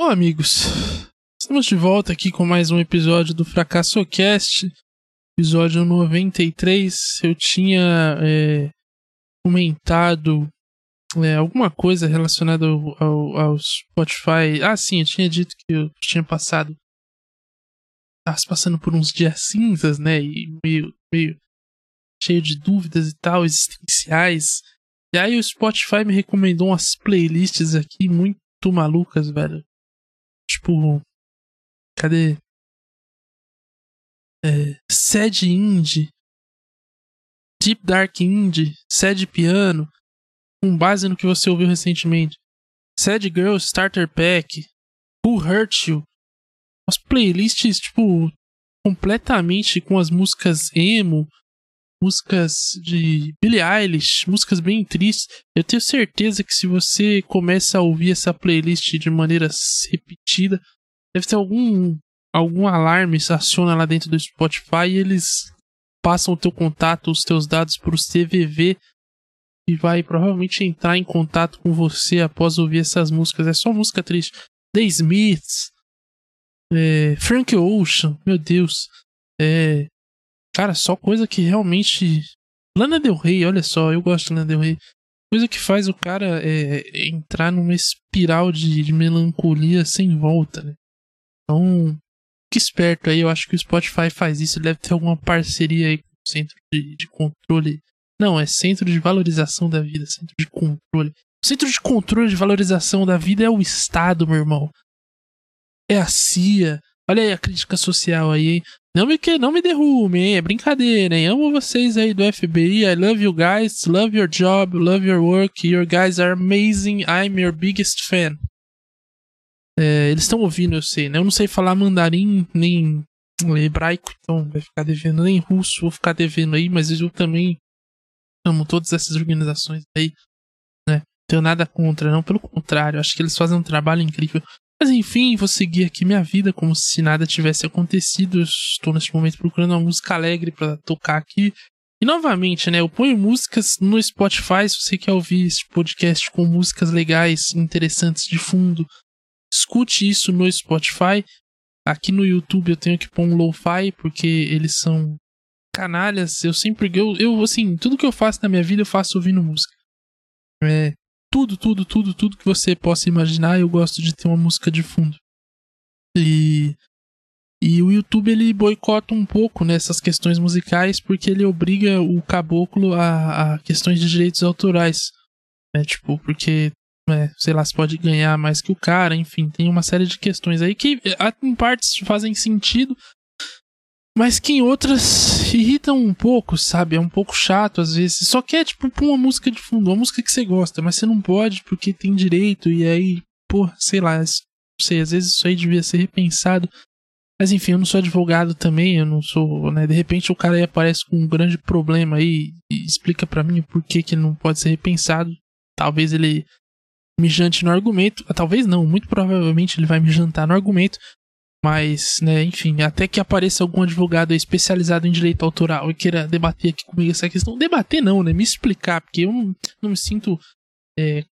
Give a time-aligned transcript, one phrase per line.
[0.00, 0.62] Bom, amigos,
[1.42, 4.72] estamos de volta aqui com mais um episódio do FracassoCast,
[5.36, 6.94] episódio 93.
[7.24, 8.70] Eu tinha é,
[9.44, 10.48] comentado
[11.16, 14.62] é, alguma coisa relacionada ao, ao, ao, Spotify.
[14.62, 16.76] Ah, sim, eu tinha dito que eu tinha passado.
[18.20, 20.22] Estava passando por uns dias cinzas, né?
[20.22, 21.36] E meio, meio
[22.22, 24.62] cheio de dúvidas e tal, existenciais.
[25.12, 28.38] E aí o Spotify me recomendou umas playlists aqui muito
[28.72, 29.66] malucas, velho.
[30.48, 31.00] Tipo.
[31.96, 32.36] Cadê?
[34.44, 36.08] É, sad indie.
[37.60, 38.74] Deep Dark Indie.
[38.90, 39.88] Sad Piano.
[40.62, 42.36] Com base no que você ouviu recentemente.
[42.98, 44.64] Sad Girl Starter Pack.
[45.24, 46.02] Who Hurt You.
[46.88, 48.30] As playlists, tipo,
[48.86, 51.28] completamente com as músicas emo,
[52.02, 52.52] músicas
[52.82, 55.26] de Billie Eilish, músicas bem tristes.
[55.56, 59.48] Eu tenho certeza que se você começa a ouvir essa playlist de maneira
[59.90, 60.60] repetida,
[61.14, 61.96] deve ter algum
[62.32, 65.52] algum alarme se aciona lá dentro do Spotify e eles
[66.02, 68.76] passam o teu contato, os teus dados para o CVV
[69.68, 73.46] e vai provavelmente entrar em contato com você após ouvir essas músicas.
[73.46, 74.32] É só música triste.
[74.74, 75.70] The Smiths,
[76.72, 78.88] é, Frank Ocean, meu Deus.
[79.40, 79.86] É,
[80.58, 82.20] Cara, só coisa que realmente.
[82.76, 84.76] Lana Del Rey, olha só, eu gosto de Lana Del Rey.
[85.32, 90.74] Coisa que faz o cara é, entrar numa espiral de, de, melancolia sem volta, né?
[91.44, 91.96] Então,
[92.52, 94.58] que esperto aí, eu acho que o Spotify faz isso.
[94.58, 97.80] Deve ter alguma parceria aí com o centro de, de controle.
[98.20, 101.10] Não, é centro de valorização da vida, centro de controle.
[101.44, 104.68] O centro de controle de valorização da vida é o Estado, meu irmão.
[105.88, 106.80] É a CIA.
[107.08, 108.62] Olha aí a crítica social aí, hein?
[108.98, 110.36] Não me, que, não me derrubem, hein?
[110.38, 111.28] É brincadeira, hein?
[111.28, 112.84] Amo vocês aí do FBI.
[112.84, 113.84] I love you guys.
[113.84, 114.76] Love your job.
[114.76, 115.64] Love your work.
[115.64, 117.02] Your guys are amazing.
[117.02, 118.36] I'm your biggest fan.
[119.78, 121.18] É, eles estão ouvindo, eu sei, né?
[121.18, 123.04] Eu não sei falar mandarim nem
[123.64, 125.22] hebraico, então vai ficar devendo.
[125.22, 127.56] Nem russo, vou ficar devendo aí, mas eu também
[128.44, 130.12] amo todas essas organizações aí,
[130.88, 131.02] né?
[131.28, 132.20] Tenho nada contra, não.
[132.20, 134.42] Pelo contrário, acho que eles fazem um trabalho incrível.
[134.80, 138.42] Mas enfim, vou seguir aqui minha vida como se nada tivesse acontecido.
[138.42, 141.52] estou neste momento procurando uma música alegre para tocar aqui.
[142.00, 146.46] E novamente, né, eu ponho músicas no Spotify se você quer ouvir este podcast com
[146.46, 148.86] músicas legais, interessantes de fundo.
[149.52, 151.24] Escute isso no Spotify.
[151.84, 155.16] Aqui no YouTube eu tenho que pôr um lo-fi porque eles são
[155.74, 156.44] canalhas.
[156.44, 159.42] Eu sempre eu, eu assim, tudo que eu faço na minha vida eu faço ouvindo
[159.42, 159.74] música.
[160.62, 160.92] É,
[161.32, 164.82] tudo, tudo, tudo, tudo que você possa imaginar, eu gosto de ter uma música de
[164.82, 165.16] fundo.
[166.16, 166.74] E
[167.60, 172.94] e o YouTube ele boicota um pouco nessas questões musicais porque ele obriga o caboclo
[172.94, 175.10] a, a questões de direitos autorais.
[175.74, 175.84] Né?
[175.84, 176.70] Tipo, porque,
[177.10, 180.18] é, sei lá, se pode ganhar mais que o cara, enfim, tem uma série de
[180.18, 181.00] questões aí que
[181.42, 182.96] em partes fazem sentido,
[184.18, 186.96] mas que em outras irritam um pouco, sabe?
[186.96, 188.26] É um pouco chato às vezes.
[188.26, 191.06] Só quer, tipo, pôr uma música de fundo, uma música que você gosta, mas você
[191.06, 194.24] não pode porque tem direito, e aí, pô, sei lá, não
[194.82, 196.68] sei, às vezes isso aí devia ser repensado.
[197.40, 199.86] Mas enfim, eu não sou advogado também, eu não sou, né?
[199.86, 203.62] De repente o cara aí aparece com um grande problema aí e explica para mim
[203.62, 205.30] por que, que ele não pode ser repensado.
[205.76, 206.44] Talvez ele
[207.20, 210.98] me jante no argumento, talvez não, muito provavelmente ele vai me jantar no argumento,
[211.64, 216.72] mas, né, enfim, até que apareça algum advogado especializado em direito autoral e queira debater
[216.72, 217.58] aqui comigo essa questão.
[217.58, 218.32] Debater não, né?
[218.32, 220.38] Me explicar, porque eu não, me sinto
[220.96, 221.24] é,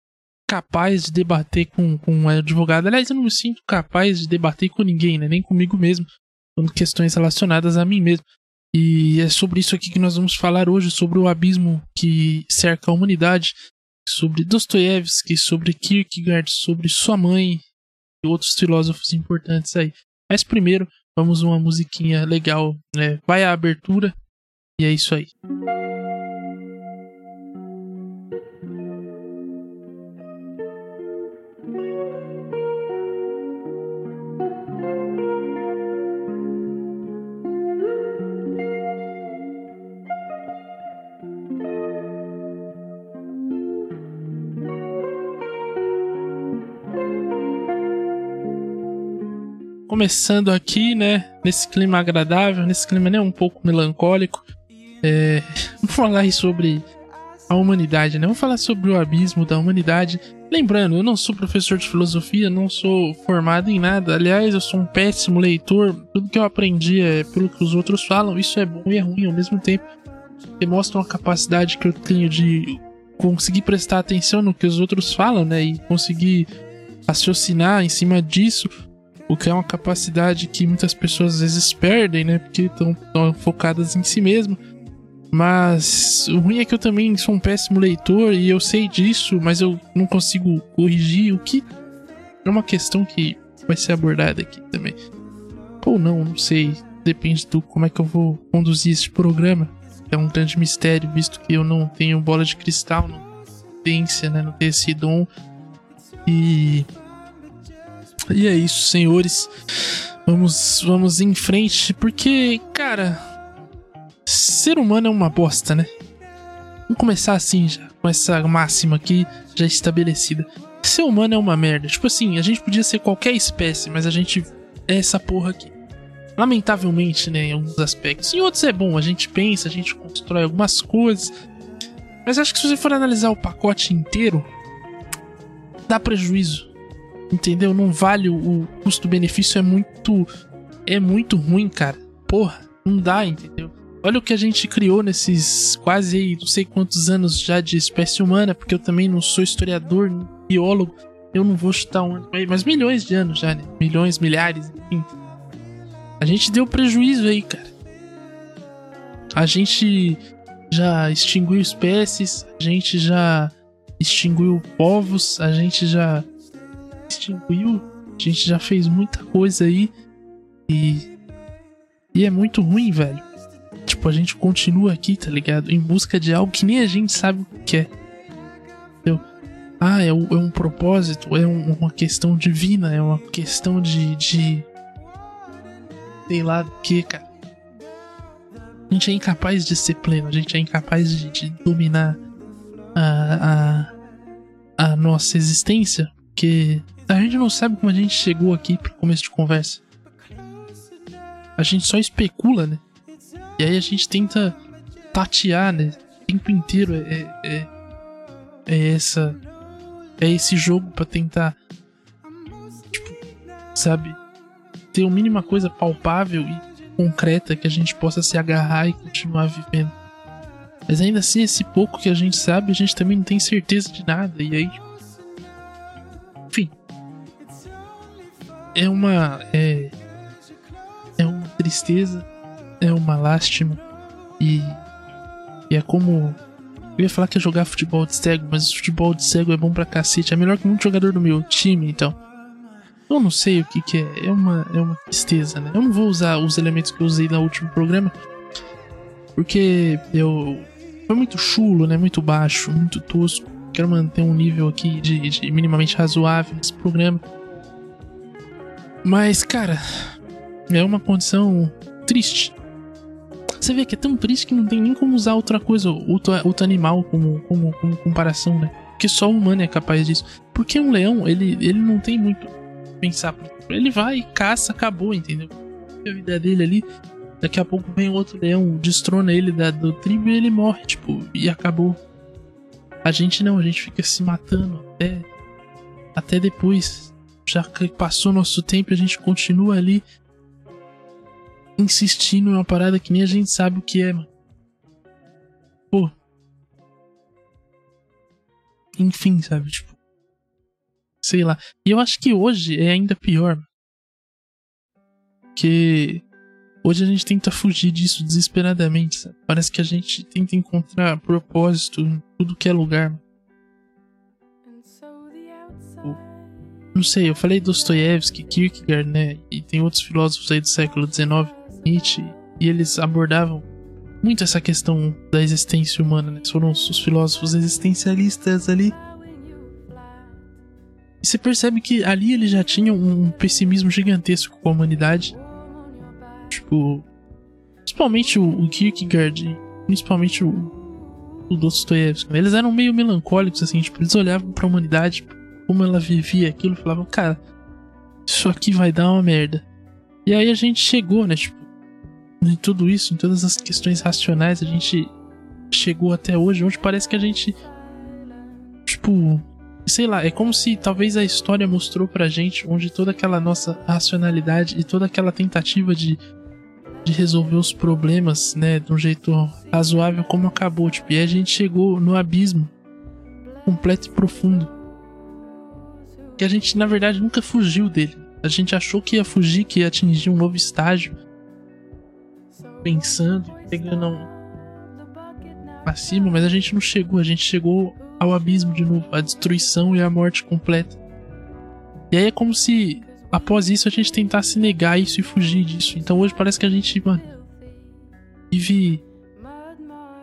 [0.50, 2.88] capaz de debater com, com um advogado.
[2.88, 5.28] Aliás, eu não me sinto capaz de debater com ninguém, né?
[5.28, 6.06] Nem comigo mesmo.
[6.58, 8.26] Quando questões relacionadas a mim mesmo.
[8.74, 12.90] E é sobre isso aqui que nós vamos falar hoje, sobre o abismo que cerca
[12.90, 13.54] a humanidade,
[14.08, 17.60] sobre Dostoiévski, sobre Kierkegaard, sobre sua mãe
[18.24, 19.94] e outros filósofos importantes aí.
[20.30, 23.20] Mas primeiro, vamos uma musiquinha legal, né?
[23.28, 24.14] Vai a abertura
[24.80, 25.28] e é isso aí.
[49.96, 51.26] Começando aqui, né?
[51.42, 54.44] Nesse clima agradável, nesse clima né, um pouco melancólico.
[55.02, 55.42] É,
[55.80, 56.84] vamos falar sobre
[57.48, 58.28] a humanidade, né?
[58.28, 60.20] Vamos falar sobre o abismo da humanidade.
[60.52, 64.16] Lembrando, eu não sou professor de filosofia, não sou formado em nada.
[64.16, 65.94] Aliás, eu sou um péssimo leitor.
[66.14, 68.38] Tudo que eu aprendi é pelo que os outros falam.
[68.38, 69.86] Isso é bom e é ruim ao mesmo tempo.
[70.60, 72.78] Demonstra uma capacidade que eu tenho de
[73.18, 75.64] conseguir prestar atenção no que os outros falam, né?
[75.64, 76.48] E conseguir
[77.08, 78.68] raciocinar em cima disso,
[79.28, 82.40] o que é uma capacidade que muitas pessoas às vezes perdem, né?
[82.40, 82.96] Porque estão
[83.34, 84.58] focadas em si mesmo.
[85.32, 89.40] Mas o ruim é que eu também sou um péssimo leitor e eu sei disso,
[89.42, 91.64] mas eu não consigo corrigir, o que
[92.46, 93.38] é uma questão que
[93.68, 94.96] vai ser abordada aqui também.
[95.86, 96.74] Ou não, não sei.
[97.04, 99.70] Depende do como é que eu vou conduzir esse programa.
[100.10, 103.22] É um grande mistério, visto que eu não tenho bola de cristal, não
[103.84, 104.42] tenho né?
[104.42, 105.28] Não tenho esse dom.
[106.28, 106.86] E.
[108.30, 109.50] E é isso, senhores.
[110.26, 113.20] Vamos, vamos em frente, porque, cara,
[114.26, 115.86] ser humano é uma bosta, né?
[116.84, 119.26] Vamos começar assim já, com essa máxima aqui
[119.56, 120.46] já estabelecida.
[120.82, 121.88] Ser humano é uma merda.
[121.88, 124.44] Tipo assim, a gente podia ser qualquer espécie, mas a gente
[124.88, 125.72] é essa porra aqui.
[126.38, 128.34] Lamentavelmente, né, em alguns aspectos.
[128.34, 131.32] Em outros é bom, a gente pensa, a gente constrói algumas coisas.
[132.26, 134.46] Mas acho que se você for analisar o pacote inteiro,
[135.88, 136.75] dá prejuízo.
[137.36, 137.74] Entendeu?
[137.74, 140.26] Não vale o custo-benefício é muito
[140.88, 141.98] é muito ruim, cara.
[142.26, 143.70] Porra, não dá, entendeu?
[144.02, 147.76] Olha o que a gente criou nesses quase aí, não sei quantos anos já de
[147.76, 150.10] espécie humana, porque eu também não sou historiador,
[150.48, 150.96] biólogo,
[151.34, 153.64] eu não vou chutar um ano, mas milhões de anos já, né?
[153.82, 155.04] Milhões, milhares, enfim.
[156.22, 157.68] A gente deu prejuízo aí, cara.
[159.36, 160.18] A gente
[160.72, 163.52] já extinguiu espécies, a gente já
[164.00, 166.24] extinguiu povos, a gente já
[167.18, 169.92] extinguiu, a gente já fez muita coisa aí
[170.70, 171.16] e
[172.16, 173.22] e é muito ruim, velho.
[173.86, 175.70] Tipo, a gente continua aqui, tá ligado?
[175.70, 177.88] Em busca de algo que nem a gente sabe o que é.
[179.02, 179.20] Entendeu?
[179.82, 184.16] Ah, é, um, é um propósito, é um, uma questão divina, é uma questão de.
[184.16, 184.64] de
[186.26, 187.26] sei lá do que, cara.
[188.90, 192.18] A gente é incapaz de ser pleno, a gente é incapaz de, de dominar
[192.96, 193.92] a,
[194.78, 198.94] a, a nossa existência, porque a gente não sabe como a gente chegou aqui pro
[198.96, 199.82] começo de conversa.
[201.58, 202.80] A gente só especula, né?
[203.58, 204.56] E aí a gente tenta
[205.14, 205.92] tatear, né?
[206.22, 207.68] O tempo inteiro é, é,
[208.66, 209.36] é essa.
[210.20, 211.56] É esse jogo para tentar.
[212.92, 213.16] Tipo,
[213.74, 214.14] sabe?
[214.92, 216.62] Ter a mínima coisa palpável e
[216.96, 219.92] concreta que a gente possa se agarrar e continuar vivendo.
[220.88, 223.92] Mas ainda assim, esse pouco que a gente sabe, a gente também não tem certeza
[223.92, 224.42] de nada.
[224.42, 224.72] E aí.
[228.76, 229.40] É uma.
[229.54, 229.90] É.
[231.18, 232.26] É uma tristeza.
[232.82, 233.80] É uma lástima.
[234.40, 234.62] E.
[235.70, 236.36] E é como.
[236.98, 239.72] Eu ia falar que é jogar futebol de cego, mas futebol de cego é bom
[239.72, 240.34] pra cacete.
[240.34, 242.16] É melhor que muito jogador do meu time, então.
[243.10, 244.28] Eu não sei o que, que é.
[244.28, 245.72] É uma, é uma tristeza, né?
[245.74, 248.12] Eu não vou usar os elementos que eu usei no último programa.
[249.34, 250.60] Porque eu.
[251.08, 251.98] Foi muito chulo, né?
[251.98, 253.50] Muito baixo, muito tosco.
[253.72, 257.22] Quero manter um nível aqui de, de minimamente razoável nesse programa.
[259.06, 259.80] Mas, cara.
[260.72, 261.72] É uma condição
[262.08, 262.52] triste.
[263.62, 266.34] Você vê que é tão triste que não tem nem como usar outra coisa, outro,
[266.44, 268.72] outro animal como, como, como comparação, né?
[268.90, 270.26] Porque só o humano é capaz disso.
[270.54, 272.48] Porque um leão, ele, ele não tem muito
[273.00, 273.36] pensar.
[273.70, 275.50] Ele vai, caça, acabou, entendeu?
[276.08, 276.84] A vida dele ali.
[277.40, 281.24] Daqui a pouco vem outro leão, destrona ele da, do tribo e ele morre, tipo,
[281.32, 281.96] e acabou.
[283.04, 285.22] A gente não, a gente fica se matando até,
[286.16, 287.15] até depois.
[287.48, 290.04] Já que passou nosso tempo, a gente continua ali
[291.78, 294.28] insistindo em uma parada que nem a gente sabe o que é, mano.
[295.92, 296.10] Pô.
[298.98, 299.70] Enfim, sabe?
[299.70, 299.96] Tipo,
[301.22, 301.58] sei lá.
[301.86, 303.62] E eu acho que hoje é ainda pior.
[305.56, 306.24] Que
[306.84, 309.36] hoje a gente tenta fugir disso desesperadamente, sabe?
[309.46, 313.18] Parece que a gente tenta encontrar propósito em tudo que é lugar.
[316.96, 319.38] Não sei, eu falei Dostoiévski, Kierkegaard, né?
[319.52, 321.54] E tem outros filósofos aí do século XIX,
[321.86, 322.24] Nietzsche,
[322.60, 323.62] e eles abordavam
[324.24, 326.42] muito essa questão da existência humana, né?
[326.50, 328.94] Foram os filósofos existencialistas ali
[331.26, 335.36] e você percebe que ali ele já tinha um pessimismo gigantesco com a humanidade.
[336.48, 337.04] Tipo.
[337.78, 342.32] Principalmente o, o Kierkegaard, principalmente o, o Dostoiévski.
[342.38, 345.26] Eles eram meio melancólicos, assim, tipo, eles olhavam pra humanidade,
[345.68, 347.40] como ela vivia aquilo, falavam, cara,
[348.28, 349.64] isso aqui vai dar uma merda.
[350.26, 351.58] E aí a gente chegou, né, tipo,
[352.44, 355.10] em tudo isso, em todas as questões racionais, a gente
[355.72, 357.56] chegou até hoje, onde parece que a gente,
[358.86, 359.42] tipo,
[359.86, 363.78] sei lá, é como se talvez a história mostrou pra gente onde toda aquela nossa
[363.88, 366.18] racionalidade e toda aquela tentativa de,
[367.04, 369.32] de resolver os problemas, né, de um jeito
[369.72, 372.70] razoável como acabou, tipo, e a gente chegou no abismo
[373.64, 374.68] completo e profundo.
[376.38, 378.16] Que a gente, na verdade, nunca fugiu dele.
[378.44, 381.18] A gente achou que ia fugir, que ia atingir um novo estágio.
[382.84, 384.28] Pensando, pegando um...
[385.86, 387.20] acima, mas a gente não chegou.
[387.20, 390.98] A gente chegou ao abismo de novo, a destruição e a morte completa.
[392.12, 393.02] E aí é como se
[393.32, 395.98] após isso a gente tentasse negar isso e fugir disso.
[395.98, 397.22] Então hoje parece que a gente, mano,
[398.52, 399.04] vive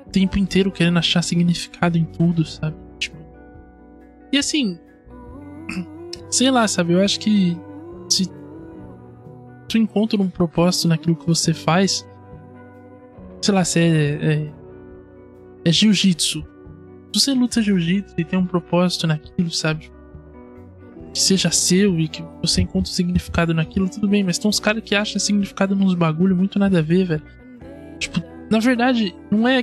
[0.06, 2.76] o tempo inteiro querendo achar significado em tudo, sabe?
[2.98, 3.16] Tipo...
[4.32, 4.78] E assim,
[6.32, 6.94] sei lá, sabe?
[6.94, 7.56] Eu acho que
[8.08, 8.26] se
[9.68, 12.08] tu encontra um propósito naquilo que você faz,
[13.42, 14.52] sei lá, se é, é,
[15.66, 16.42] é jiu-jitsu.
[17.12, 19.92] Se você luta jiu-jitsu e tem um propósito naquilo, sabe?
[21.12, 24.82] Que seja seu e que você encontre significado naquilo, tudo bem, mas tem uns caras
[24.82, 27.22] que acham significado nos bagulho muito nada a ver, velho.
[27.98, 29.62] Tipo, na verdade, não é.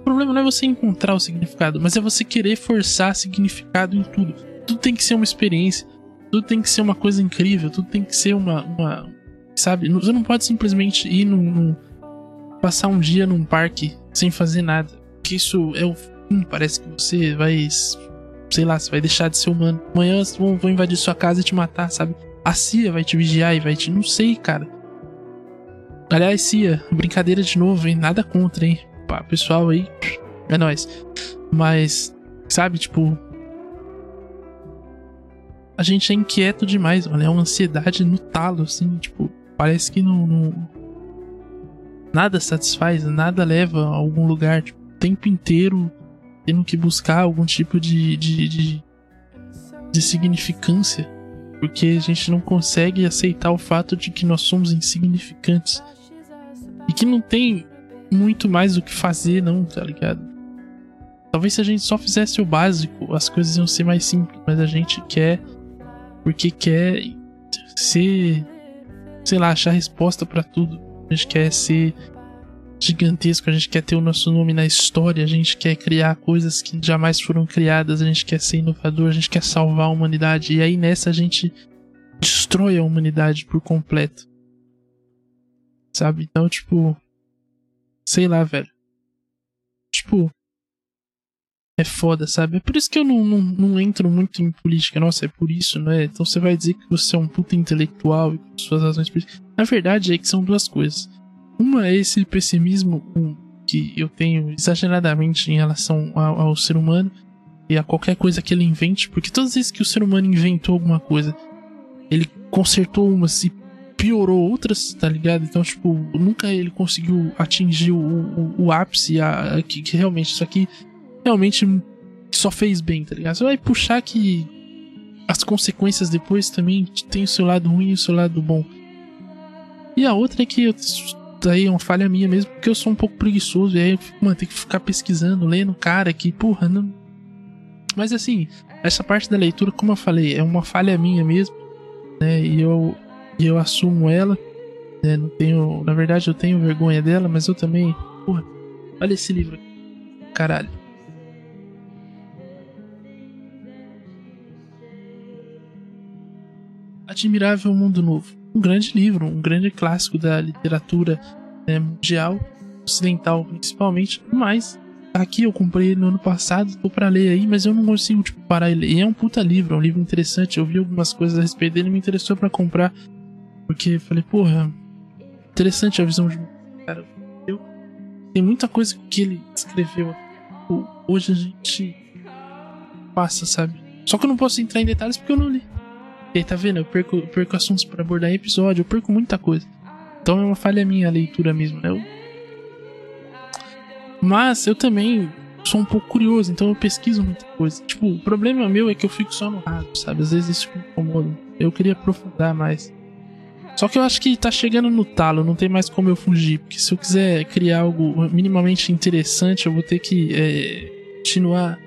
[0.00, 4.02] O problema não é você encontrar o significado, mas é você querer forçar significado em
[4.02, 4.34] tudo.
[4.66, 5.93] Tudo tem que ser uma experiência
[6.34, 8.64] tudo tem que ser uma coisa incrível, tudo tem que ser uma.
[8.64, 9.08] uma
[9.54, 9.88] sabe?
[9.88, 11.76] Você não pode simplesmente ir num, num,
[12.60, 14.90] passar um dia num parque sem fazer nada.
[15.22, 16.42] Que isso é o fim.
[16.50, 17.68] Parece que você vai.
[18.50, 19.80] Sei lá, você vai deixar de ser humano.
[19.94, 22.16] Amanhã vão, vão invadir sua casa e te matar, sabe?
[22.44, 23.88] A CIA vai te vigiar e vai te.
[23.88, 24.66] Não sei, cara.
[26.10, 27.94] Aliás, CIA, brincadeira de novo, hein?
[27.94, 28.80] Nada contra, hein?
[29.06, 29.88] Pá, pessoal aí,
[30.48, 30.88] é nóis.
[31.52, 32.14] Mas,
[32.48, 33.16] sabe, tipo,
[35.76, 37.22] a gente é inquieto demais, mano.
[37.22, 40.68] É uma ansiedade no talo, assim, tipo, parece que não, não.
[42.12, 44.62] Nada satisfaz, nada leva a algum lugar.
[44.62, 45.90] Tipo, o tempo inteiro
[46.46, 48.84] tendo que buscar algum tipo de, de, de,
[49.90, 51.10] de significância.
[51.58, 55.82] Porque a gente não consegue aceitar o fato de que nós somos insignificantes.
[56.88, 57.66] E que não tem
[58.12, 60.20] muito mais o que fazer, não, tá ligado?
[61.32, 64.60] Talvez se a gente só fizesse o básico, as coisas iam ser mais simples, mas
[64.60, 65.40] a gente quer
[66.24, 67.02] porque quer
[67.76, 68.44] ser,
[69.24, 70.80] sei lá, achar resposta para tudo.
[71.08, 71.94] A gente quer ser
[72.80, 76.62] gigantesco, a gente quer ter o nosso nome na história, a gente quer criar coisas
[76.62, 80.54] que jamais foram criadas, a gente quer ser inovador, a gente quer salvar a humanidade.
[80.54, 81.52] E aí nessa a gente
[82.18, 84.26] destrói a humanidade por completo.
[85.92, 86.24] Sabe?
[86.24, 86.96] Então, tipo,
[88.04, 88.68] sei lá, velho.
[89.92, 90.30] Tipo,
[91.76, 92.58] é foda, sabe?
[92.58, 95.00] É por isso que eu não, não, não, entro muito em política.
[95.00, 96.04] Nossa, é por isso, né?
[96.04, 99.42] Então você vai dizer que você é um puta intelectual e com suas razões políticas.
[99.56, 101.08] Na verdade é que são duas coisas.
[101.58, 103.02] Uma é esse pessimismo
[103.66, 107.10] que eu tenho exageradamente em relação ao, ao ser humano
[107.68, 110.26] e a qualquer coisa que ele invente, porque todas as vezes que o ser humano
[110.26, 111.34] inventou alguma coisa,
[112.10, 113.52] ele consertou umas e
[113.96, 115.44] piorou outras, tá ligado?
[115.44, 120.32] Então, tipo, nunca ele conseguiu atingir o, o, o ápice, a, a que, que realmente
[120.32, 120.68] isso aqui
[121.24, 121.66] realmente
[122.30, 123.36] só fez bem, tá ligado?
[123.36, 124.46] Você vai puxar que
[125.26, 128.64] as consequências depois também tem o seu lado ruim e o seu lado bom.
[129.96, 130.74] E a outra é que eu,
[131.40, 133.98] daí é uma falha minha mesmo, porque eu sou um pouco preguiçoso, e aí eu
[133.98, 136.92] fico, mano, tem que ficar pesquisando, lendo, cara, que porra, não.
[137.96, 138.48] Mas assim,
[138.82, 141.54] essa parte da leitura, como eu falei, é uma falha minha mesmo,
[142.20, 142.44] né?
[142.44, 142.94] E eu,
[143.38, 144.36] eu assumo ela,
[145.02, 145.16] né?
[145.16, 147.94] Não tenho, na verdade, eu tenho vergonha dela, mas eu também,
[148.26, 148.42] porra,
[149.00, 149.58] olha esse livro
[150.34, 150.68] caralho.
[157.14, 158.34] Admirável Mundo Novo.
[158.54, 161.20] Um grande livro, um grande clássico da literatura
[161.66, 162.38] né, mundial,
[162.84, 164.78] ocidental principalmente, mas
[165.12, 168.22] aqui eu comprei ele no ano passado, tô para ler aí, mas eu não consigo
[168.22, 168.86] tipo, parar ele.
[168.86, 170.58] E é um puta livro, é um livro interessante.
[170.58, 172.92] Eu vi algumas coisas a respeito dele me interessou para comprar,
[173.66, 174.70] porque falei, porra,
[175.50, 176.38] interessante a visão de
[176.84, 177.04] cara.
[177.46, 177.60] Eu,
[178.32, 180.14] tem muita coisa que ele escreveu.
[181.06, 181.96] Hoje a gente
[183.14, 183.80] passa, sabe?
[184.04, 185.62] Só que eu não posso entrar em detalhes porque eu não li.
[186.34, 186.78] E aí, tá vendo?
[186.78, 189.64] Eu perco, perco assuntos para abordar em episódio, eu perco muita coisa.
[190.20, 191.90] Então é uma falha minha a leitura mesmo, né?
[191.90, 192.02] Eu...
[194.20, 195.30] Mas eu também
[195.62, 197.82] sou um pouco curioso, então eu pesquiso muita coisa.
[197.84, 200.22] Tipo, o problema meu é que eu fico só no raso, sabe?
[200.22, 201.30] Às vezes isso me incomoda.
[201.60, 202.92] Eu queria aprofundar mais.
[203.76, 206.58] Só que eu acho que tá chegando no talo, não tem mais como eu fugir.
[206.58, 211.78] Porque se eu quiser criar algo minimamente interessante, eu vou ter que é, continuar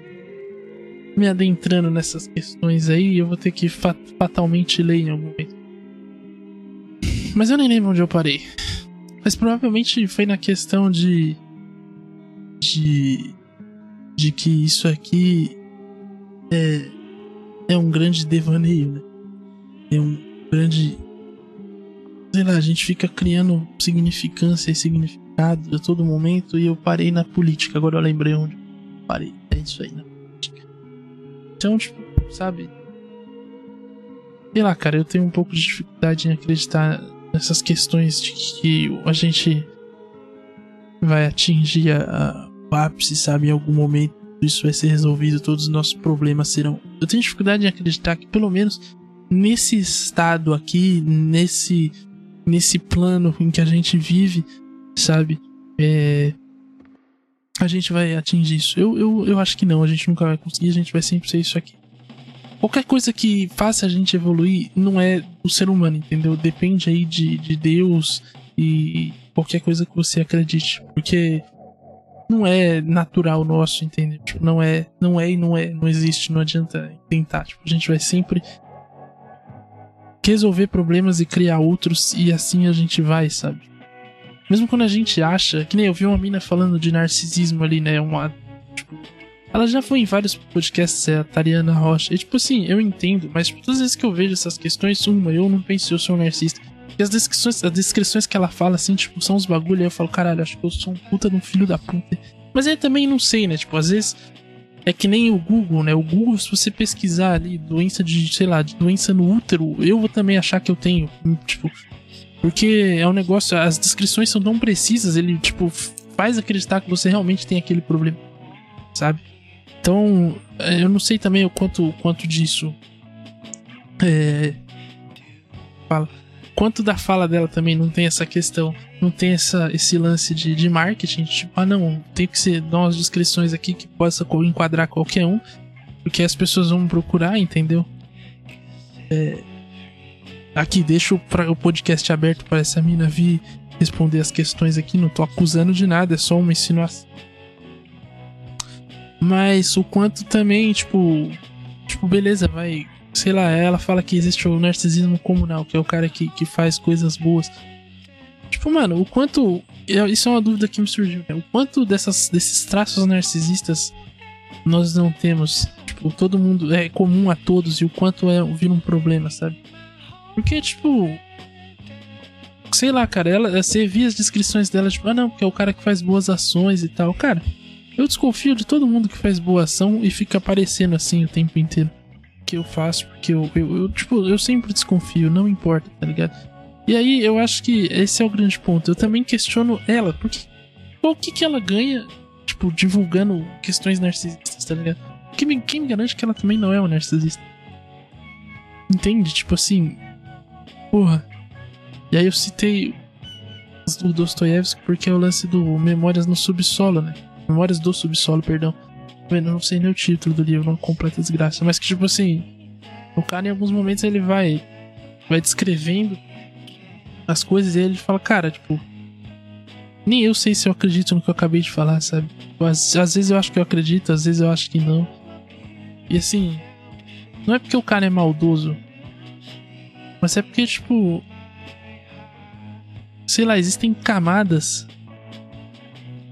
[1.18, 5.56] me adentrando nessas questões aí, eu vou ter que fat fatalmente ler em algum momento.
[7.36, 8.42] Mas eu nem lembro onde eu parei.
[9.26, 11.36] Mas provavelmente foi na questão de.
[12.60, 13.34] de.
[14.16, 15.58] de que isso aqui
[16.52, 16.90] é.
[17.70, 19.02] é um grande devaneio, né?
[19.92, 20.18] É um
[20.52, 20.98] grande.
[22.34, 27.12] Sei lá, a gente fica criando significância e significado a todo momento e eu parei
[27.12, 27.80] na política.
[27.80, 29.34] Agora eu lembrei onde eu parei.
[29.50, 30.04] É isso aí, né?
[31.58, 32.00] Então, tipo,
[32.32, 32.70] sabe?
[34.54, 39.02] Sei lá, cara, eu tenho um pouco de dificuldade em acreditar nessas questões de que
[39.06, 39.68] a gente
[41.02, 43.48] vai atingir a, a, o ápice, sabe?
[43.48, 46.80] Em algum momento isso vai ser resolvido, todos os nossos problemas serão.
[47.02, 48.96] Eu tenho dificuldade em acreditar que, pelo menos
[49.30, 51.92] nesse estado aqui, nesse,
[52.46, 54.46] nesse plano em que a gente vive,
[54.96, 55.40] sabe?
[55.80, 56.34] É,
[57.64, 58.80] a gente vai atingir isso.
[58.80, 61.30] Eu, eu, eu acho que não, a gente nunca vai conseguir, a gente vai sempre
[61.30, 61.74] ser isso aqui.
[62.60, 66.36] Qualquer coisa que faça a gente evoluir não é o ser humano, entendeu?
[66.36, 68.24] Depende aí de, de Deus
[68.58, 70.82] e qualquer coisa que você acredite.
[70.96, 71.44] Porque
[72.30, 74.20] não é natural nosso, entendeu?
[74.20, 77.46] Tipo, não é, não é e não é, não existe, não adianta tentar.
[77.46, 78.42] Tipo, a gente vai sempre
[80.26, 83.62] resolver problemas e criar outros e assim a gente vai, sabe?
[84.50, 87.82] Mesmo quando a gente acha, que nem eu vi uma mina falando de narcisismo ali,
[87.82, 88.00] né?
[88.00, 88.34] Uma,
[88.75, 88.98] tipo,
[89.54, 92.13] ela já foi em vários podcasts, é a Tariana Rocha.
[92.13, 95.32] E tipo assim, eu entendo, mas todas as vezes que eu vejo essas questões, uma,
[95.32, 96.62] eu não penso eu sou um narcisista.
[96.98, 99.92] E as descrições, as descrições que ela fala, assim, tipo, são uns bagulho, aí eu
[99.92, 102.18] falo, caralho, acho que eu sou um puta de um filho da puta.
[102.54, 103.56] Mas aí também não sei, né?
[103.58, 104.16] Tipo, às vezes
[104.86, 105.94] é que nem o Google, né?
[105.94, 110.00] O Google, se você pesquisar ali doença de, sei lá, de doença no útero, eu
[110.00, 111.10] vou também achar que eu tenho.
[111.46, 111.70] Tipo,
[112.48, 115.70] porque é um negócio, as descrições são tão precisas, ele, tipo,
[116.16, 118.16] faz acreditar que você realmente tem aquele problema,
[118.94, 119.20] sabe?
[119.82, 122.74] Então, é, eu não sei também o quanto, quanto disso.
[124.01, 124.54] É,
[125.89, 126.08] fala.
[126.56, 130.56] Quanto da fala dela também não tem essa questão, não tem essa, esse lance de,
[130.56, 134.88] de marketing, tipo, ah não, tem que ser dar umas descrições aqui que possa enquadrar
[134.88, 135.42] qualquer um,
[136.01, 137.86] porque as pessoas vão procurar, entendeu?
[139.12, 139.44] É,
[140.58, 143.40] aqui, deixa o, o podcast aberto para essa mina vir
[143.80, 147.08] responder as questões aqui, não tô acusando de nada, é só uma insinuação.
[149.22, 151.32] Mas o quanto também, tipo.
[151.88, 152.86] Tipo, beleza, vai.
[153.14, 156.46] Sei lá, ela fala que existe o narcisismo comunal, que é o cara que, que
[156.46, 157.52] faz coisas boas.
[158.50, 159.64] Tipo, mano, o quanto.
[159.88, 161.26] Isso é uma dúvida que me surgiu.
[161.28, 161.36] Né?
[161.36, 163.93] O quanto dessas, desses traços narcisistas
[164.65, 165.67] nós não temos.
[165.86, 169.58] Tipo, todo mundo é comum a todos e o quanto é vira um problema, sabe?
[170.38, 171.17] Porque, tipo.
[172.71, 175.52] Sei lá, cara, ela, você via as descrições dela, tipo, ah não, porque é o
[175.52, 177.12] cara que faz boas ações e tal.
[177.12, 177.41] Cara,
[177.97, 181.58] eu desconfio de todo mundo que faz boa ação e fica aparecendo assim o tempo
[181.58, 181.89] inteiro.
[182.45, 186.38] Que eu faço, porque eu, eu, eu, tipo, eu sempre desconfio, não importa, tá ligado?
[186.88, 188.91] E aí eu acho que esse é o grande ponto.
[188.91, 190.41] Eu também questiono ela, porque
[191.02, 192.06] o que, que ela ganha,
[192.45, 195.00] tipo, divulgando questões narcisistas, tá ligado?
[195.36, 197.41] Quem me, quem me garante que ela também não é uma narcisista?
[198.93, 199.34] Entende?
[199.34, 199.97] Tipo assim.
[200.91, 201.26] Porra.
[202.12, 202.95] E aí eu citei
[204.04, 207.13] o Dostoiévski porque é o lance do Memórias no Subsolo, né?
[207.47, 208.73] Memórias do Subsolo, perdão.
[209.30, 211.63] Eu não sei nem o título do livro, não completa desgraça.
[211.65, 212.43] Mas que, tipo assim,
[213.15, 214.63] o cara em alguns momentos ele vai,
[215.30, 216.17] vai descrevendo
[217.28, 218.80] as coisas e ele fala, cara, tipo,
[220.06, 222.30] nem eu sei se eu acredito no que eu acabei de falar, sabe?
[222.60, 225.06] Às, às vezes eu acho que eu acredito, às vezes eu acho que não.
[226.10, 226.58] E assim,
[227.45, 228.78] não é porque o cara é maldoso,
[230.21, 231.23] mas é porque, tipo,
[233.25, 234.88] sei lá, existem camadas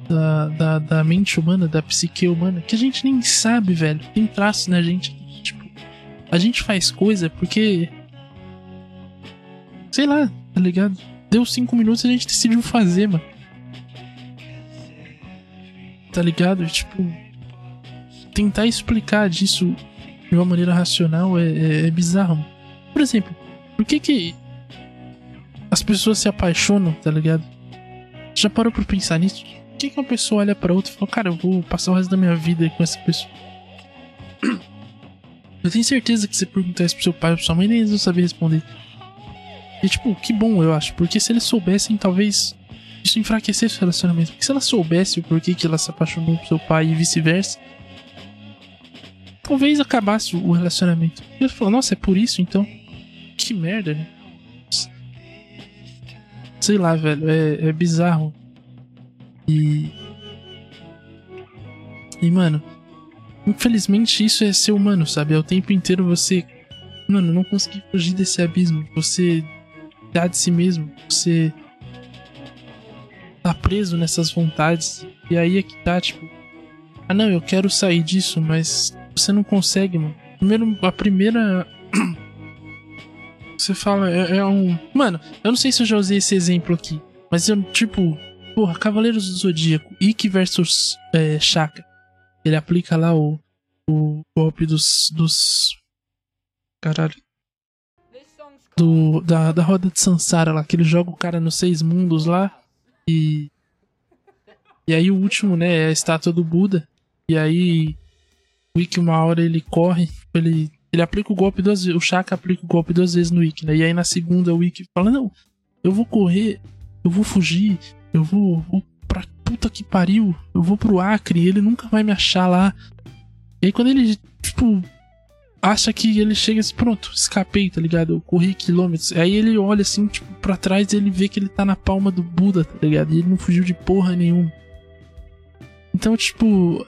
[0.07, 3.99] da, da, da, mente humana, da psique humana, que a gente nem sabe, velho.
[4.13, 5.15] Tem traços na gente.
[5.43, 5.65] Tipo,
[6.31, 7.89] a gente faz coisa porque.
[9.91, 10.97] Sei lá, tá ligado?
[11.29, 13.23] Deu cinco minutos e a gente decidiu fazer, mano.
[16.11, 16.65] Tá ligado?
[16.65, 17.05] Tipo.
[18.33, 19.73] Tentar explicar disso
[20.29, 22.43] de uma maneira racional é, é, é bizarro.
[22.91, 23.33] Por exemplo,
[23.75, 24.35] por que que
[25.69, 27.43] as pessoas se apaixonam, tá ligado?
[28.33, 29.43] Já parou pra pensar nisso?
[29.43, 31.95] Por que, que uma pessoa olha pra outra e fala, cara, eu vou passar o
[31.95, 33.31] resto da minha vida com essa pessoa?
[35.63, 37.89] Eu tenho certeza que se perguntar isso pro seu pai ou pra sua mãe, eles
[37.89, 38.61] vão saber responder.
[39.81, 40.93] E tipo, que bom, eu acho.
[40.93, 42.55] Porque se eles soubessem, talvez
[43.03, 44.31] isso enfraquecesse o relacionamento.
[44.31, 47.57] Porque se ela soubesse o porquê que ela se apaixonou pro seu pai e vice-versa,
[49.41, 51.23] talvez acabasse o relacionamento.
[51.39, 52.67] E ele falou, nossa, é por isso então?
[53.45, 54.07] Que merda, né?
[56.59, 58.33] Sei lá, velho, é, é bizarro.
[59.47, 59.91] E.
[62.19, 62.59] E, mano,
[63.45, 65.35] infelizmente isso é ser humano, sabe?
[65.35, 66.43] É o tempo inteiro você.
[67.07, 68.83] Mano, não conseguir fugir desse abismo.
[68.95, 69.43] Você
[70.11, 70.91] dá de si mesmo.
[71.07, 71.53] Você.
[73.43, 75.05] Tá preso nessas vontades.
[75.29, 76.27] E aí é que tá, tipo.
[77.07, 80.15] Ah, não, eu quero sair disso, mas você não consegue, mano.
[80.39, 81.67] Primeiro, a primeira.
[83.57, 84.77] Você fala, é, é um.
[84.93, 88.17] Mano, eu não sei se eu já usei esse exemplo aqui, mas eu, tipo,
[88.55, 91.85] Porra, Cavaleiros do Zodíaco, Ikki versus é, Shaka.
[92.43, 93.37] Ele aplica lá o,
[93.89, 95.11] o golpe dos.
[95.13, 95.77] dos.
[96.81, 97.15] Caralho.
[98.77, 102.25] do, da, da roda de Sansara lá, que ele joga o cara nos seis mundos
[102.25, 102.57] lá.
[103.09, 103.51] E.
[104.87, 106.87] E aí o último, né, é a estátua do Buda.
[107.27, 107.97] E aí.
[108.73, 110.71] O Ikki, uma hora ele corre, ele.
[110.95, 111.95] Ele aplica o golpe duas vezes.
[111.95, 113.75] O Shaka aplica o golpe duas vezes no Ikki, né?
[113.75, 115.31] E aí na segunda o Ikki fala: Não,
[115.83, 116.59] eu vou correr,
[117.03, 117.77] eu vou fugir,
[118.13, 122.11] eu vou, vou pra puta que pariu, eu vou pro Acre, ele nunca vai me
[122.11, 122.73] achar lá.
[123.61, 124.81] E aí quando ele, tipo,
[125.61, 128.13] acha que ele chega assim, pronto, escapei, tá ligado?
[128.13, 129.11] Eu corri quilômetros.
[129.13, 132.11] Aí ele olha assim, tipo, pra trás e ele vê que ele tá na palma
[132.11, 133.13] do Buda, tá ligado?
[133.13, 134.51] E ele não fugiu de porra nenhuma.
[135.93, 136.85] Então, tipo,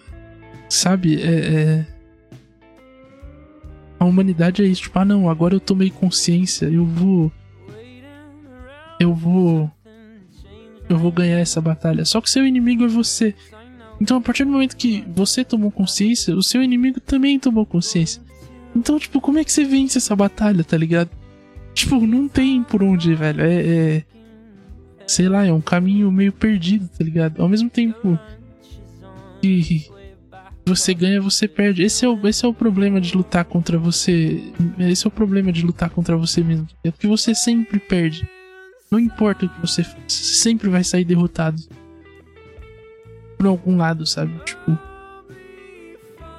[0.69, 1.96] sabe, é, é...
[3.99, 7.31] A humanidade é isso, tipo, ah não, agora eu tomei consciência, eu vou.
[8.99, 9.71] Eu vou.
[10.89, 12.05] Eu vou ganhar essa batalha.
[12.05, 13.35] Só que seu inimigo é você.
[13.99, 18.21] Então, a partir do momento que você tomou consciência, o seu inimigo também tomou consciência.
[18.75, 21.09] Então, tipo, como é que você vence essa batalha, tá ligado?
[21.73, 23.41] Tipo, não tem por onde, velho.
[23.41, 24.03] É, é.
[25.05, 27.41] Sei lá, é um caminho meio perdido, tá ligado?
[27.41, 28.19] Ao mesmo tempo
[29.41, 29.87] que
[30.67, 31.83] você ganha, você perde.
[31.83, 34.41] Esse é o, esse é o problema de lutar contra você.
[34.79, 36.67] Esse é o problema de lutar contra você mesmo.
[36.83, 38.27] É porque você sempre perde.
[38.91, 41.61] Não importa o que você faça, você sempre vai sair derrotado.
[43.37, 44.33] Por algum lado, sabe?
[44.45, 44.77] Tipo.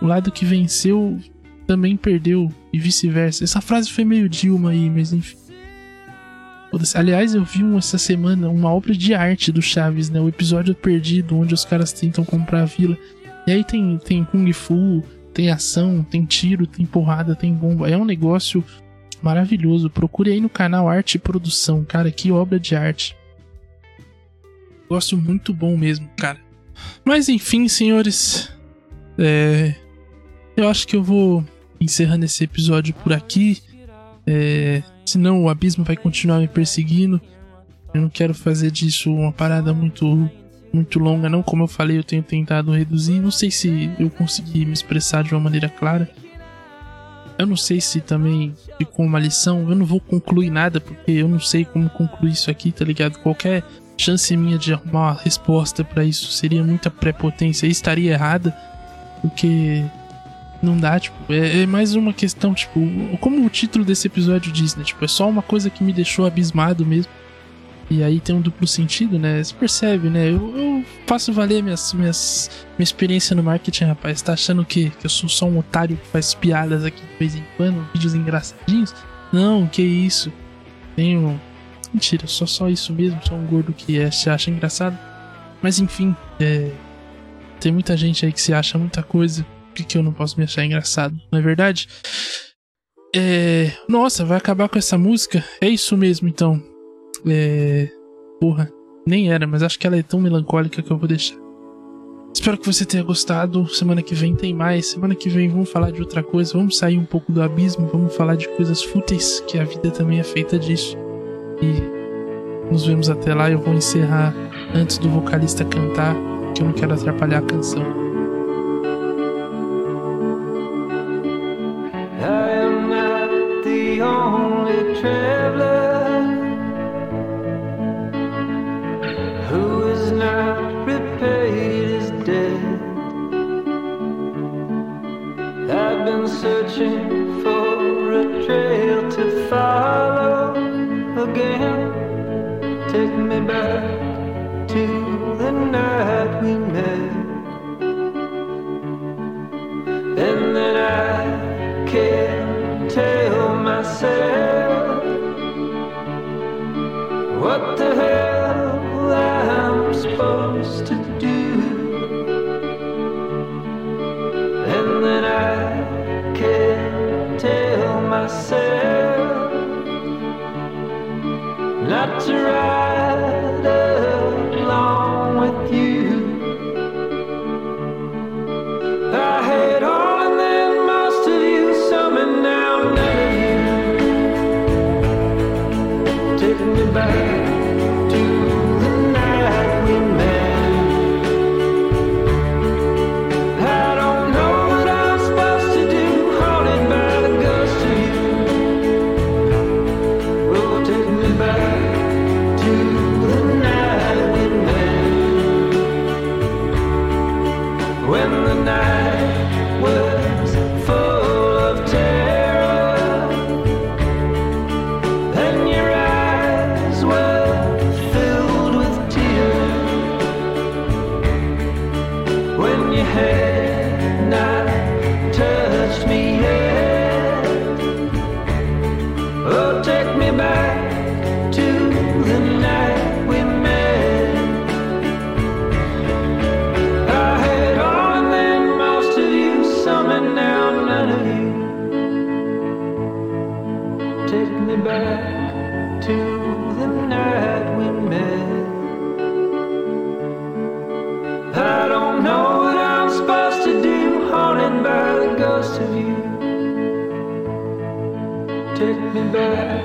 [0.01, 1.19] O lado que venceu
[1.67, 3.45] também perdeu e vice-versa.
[3.45, 5.37] Essa frase foi meio Dilma aí, mas enfim.
[6.95, 10.21] Aliás, eu vi essa semana uma obra de arte do Chaves, né?
[10.21, 12.97] O episódio perdido, onde os caras tentam comprar a vila.
[13.49, 17.89] E aí tem, tem Kung Fu, tem ação, tem tiro, tem porrada, tem bomba.
[17.89, 18.63] É um negócio
[19.23, 19.89] maravilhoso.
[19.89, 22.13] Procure aí no canal Arte e Produção, cara.
[22.13, 23.17] Que obra de arte.
[24.87, 26.39] Gosto muito bom mesmo, cara.
[27.03, 28.53] Mas enfim, senhores.
[29.17, 29.75] É...
[30.55, 31.43] Eu acho que eu vou
[31.81, 33.63] encerrando esse episódio por aqui.
[34.27, 37.19] É, senão o abismo vai continuar me perseguindo.
[37.95, 40.31] Eu não quero fazer disso uma parada muito
[40.73, 41.43] muito longa, não.
[41.43, 43.21] Como eu falei, eu tenho tentado reduzir.
[43.21, 46.09] Não sei se eu consegui me expressar de uma maneira clara.
[47.39, 49.69] Eu não sei se também ficou uma lição.
[49.69, 53.19] Eu não vou concluir nada, porque eu não sei como concluir isso aqui, tá ligado?
[53.19, 53.63] Qualquer
[53.97, 58.57] chance minha de arrumar uma resposta para isso seria muita prepotência e estaria errada,
[59.21, 59.85] porque
[60.63, 62.81] não dá, tipo, é, é, mais uma questão, tipo,
[63.21, 64.85] como o título desse episódio diz, né?
[64.85, 67.11] Tipo, é só uma coisa que me deixou abismado mesmo.
[67.91, 69.43] E aí tem um duplo sentido, né?
[69.43, 70.29] Você percebe, né?
[70.29, 74.21] Eu, eu faço valer minhas, minhas, minha experiência no marketing, rapaz.
[74.21, 77.35] Tá achando que, que eu sou só um otário que faz piadas aqui de vez
[77.35, 78.95] em quando, vídeos engraçadinhos?
[79.33, 80.31] Não, que isso.
[80.95, 81.41] Tenho.
[81.93, 84.99] Mentira, só só isso mesmo, só um gordo que é, se acha engraçado.
[85.63, 86.71] Mas enfim, é...
[87.59, 90.45] tem muita gente aí que se acha muita coisa que, que eu não posso me
[90.45, 91.89] achar engraçado, não é verdade?
[93.15, 93.73] É.
[93.89, 95.45] Nossa, vai acabar com essa música?
[95.61, 96.63] É isso mesmo, então.
[97.27, 97.89] É.
[98.41, 98.71] Porra,
[99.07, 101.37] nem era, mas acho que ela é tão melancólica que eu vou deixar.
[102.33, 103.67] Espero que você tenha gostado.
[103.69, 104.89] Semana que vem tem mais.
[104.89, 106.53] Semana que vem vamos falar de outra coisa.
[106.57, 107.89] Vamos sair um pouco do abismo.
[107.89, 110.97] Vamos falar de coisas fúteis, que a vida também é feita disso.
[111.61, 113.51] E nos vemos até lá.
[113.51, 114.35] Eu vou encerrar
[114.75, 116.15] antes do vocalista cantar,
[116.55, 117.83] que eu não quero atrapalhar a canção.
[143.49, 143.98] remember.
[244.69, 246.15] me back to
[246.79, 248.67] the night we met.
[251.57, 256.17] I don't know what I'm supposed to do, haunted by the ghost of you.
[258.77, 259.78] Take me back.